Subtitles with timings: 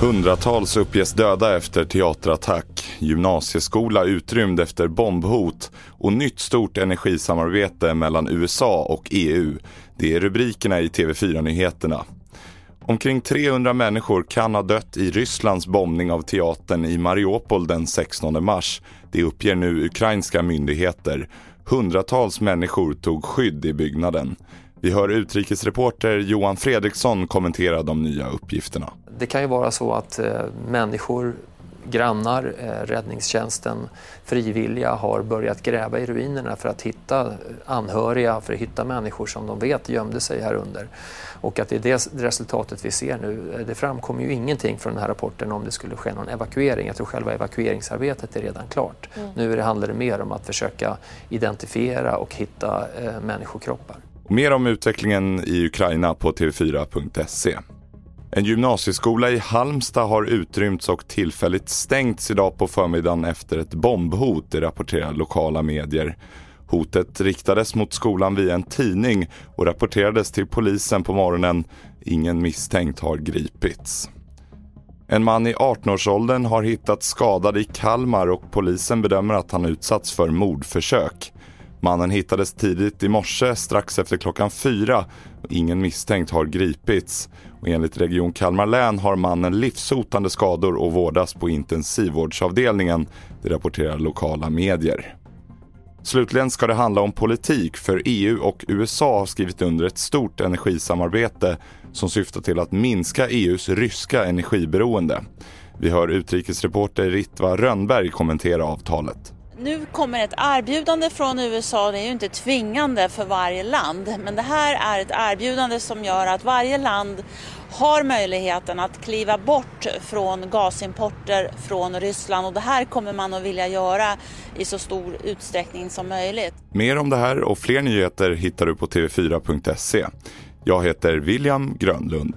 [0.00, 8.84] Hundratals uppges döda efter teaterattack, gymnasieskola utrymd efter bombhot och nytt stort energisamarbete mellan USA
[8.84, 9.58] och EU.
[9.98, 12.04] Det är rubrikerna i TV4-nyheterna.
[12.80, 18.44] Omkring 300 människor kan ha dött i Rysslands bombning av teatern i Mariupol den 16
[18.44, 18.82] mars.
[19.12, 21.28] Det uppger nu ukrainska myndigheter.
[21.64, 24.36] Hundratals människor tog skydd i byggnaden.
[24.82, 28.92] Vi hör utrikesreporter Johan Fredriksson kommentera de nya uppgifterna.
[29.18, 31.34] Det kan ju vara så att eh, människor,
[31.90, 33.88] grannar, eh, räddningstjänsten,
[34.24, 37.32] frivilliga har börjat gräva i ruinerna för att hitta
[37.64, 40.88] anhöriga, för att hitta människor som de vet gömde sig här under.
[41.40, 43.64] Och att det är det resultatet vi ser nu.
[43.66, 46.86] Det framkommer ju ingenting från den här rapporten om det skulle ske någon evakuering.
[46.86, 49.08] Jag tror själva evakueringsarbetet är redan klart.
[49.14, 49.30] Mm.
[49.34, 50.96] Nu handlar det mer om att försöka
[51.28, 53.96] identifiera och hitta eh, människokroppar.
[54.32, 57.58] Mer om utvecklingen i Ukraina på tv4.se.
[58.30, 64.50] En gymnasieskola i Halmstad har utrymts och tillfälligt stängts idag på förmiddagen efter ett bombhot,
[64.50, 66.16] det rapporterar lokala medier.
[66.66, 71.64] Hotet riktades mot skolan via en tidning och rapporterades till polisen på morgonen.
[72.00, 74.10] Ingen misstänkt har gripits.
[75.08, 80.12] En man i 18-årsåldern har hittats skadad i Kalmar och polisen bedömer att han utsatts
[80.12, 81.32] för mordförsök.
[81.82, 85.04] Mannen hittades tidigt i morse strax efter klockan fyra.
[85.48, 87.28] Ingen misstänkt har gripits.
[87.60, 93.06] Och enligt Region Kalmar län har mannen livshotande skador och vårdas på intensivvårdsavdelningen.
[93.42, 95.16] Det rapporterar lokala medier.
[96.02, 100.40] Slutligen ska det handla om politik för EU och USA har skrivit under ett stort
[100.40, 101.56] energisamarbete
[101.92, 105.24] som syftar till att minska EUs ryska energiberoende.
[105.78, 109.34] Vi hör utrikesreporter Ritva Rönnberg kommentera avtalet.
[109.62, 114.36] Nu kommer ett erbjudande från USA, det är ju inte tvingande för varje land, men
[114.36, 117.24] det här är ett erbjudande som gör att varje land
[117.70, 123.42] har möjligheten att kliva bort från gasimporter från Ryssland och det här kommer man att
[123.42, 124.16] vilja göra
[124.58, 126.54] i så stor utsträckning som möjligt.
[126.72, 130.06] Mer om det här och fler nyheter hittar du på tv4.se.
[130.64, 132.34] Jag heter William Grönlund.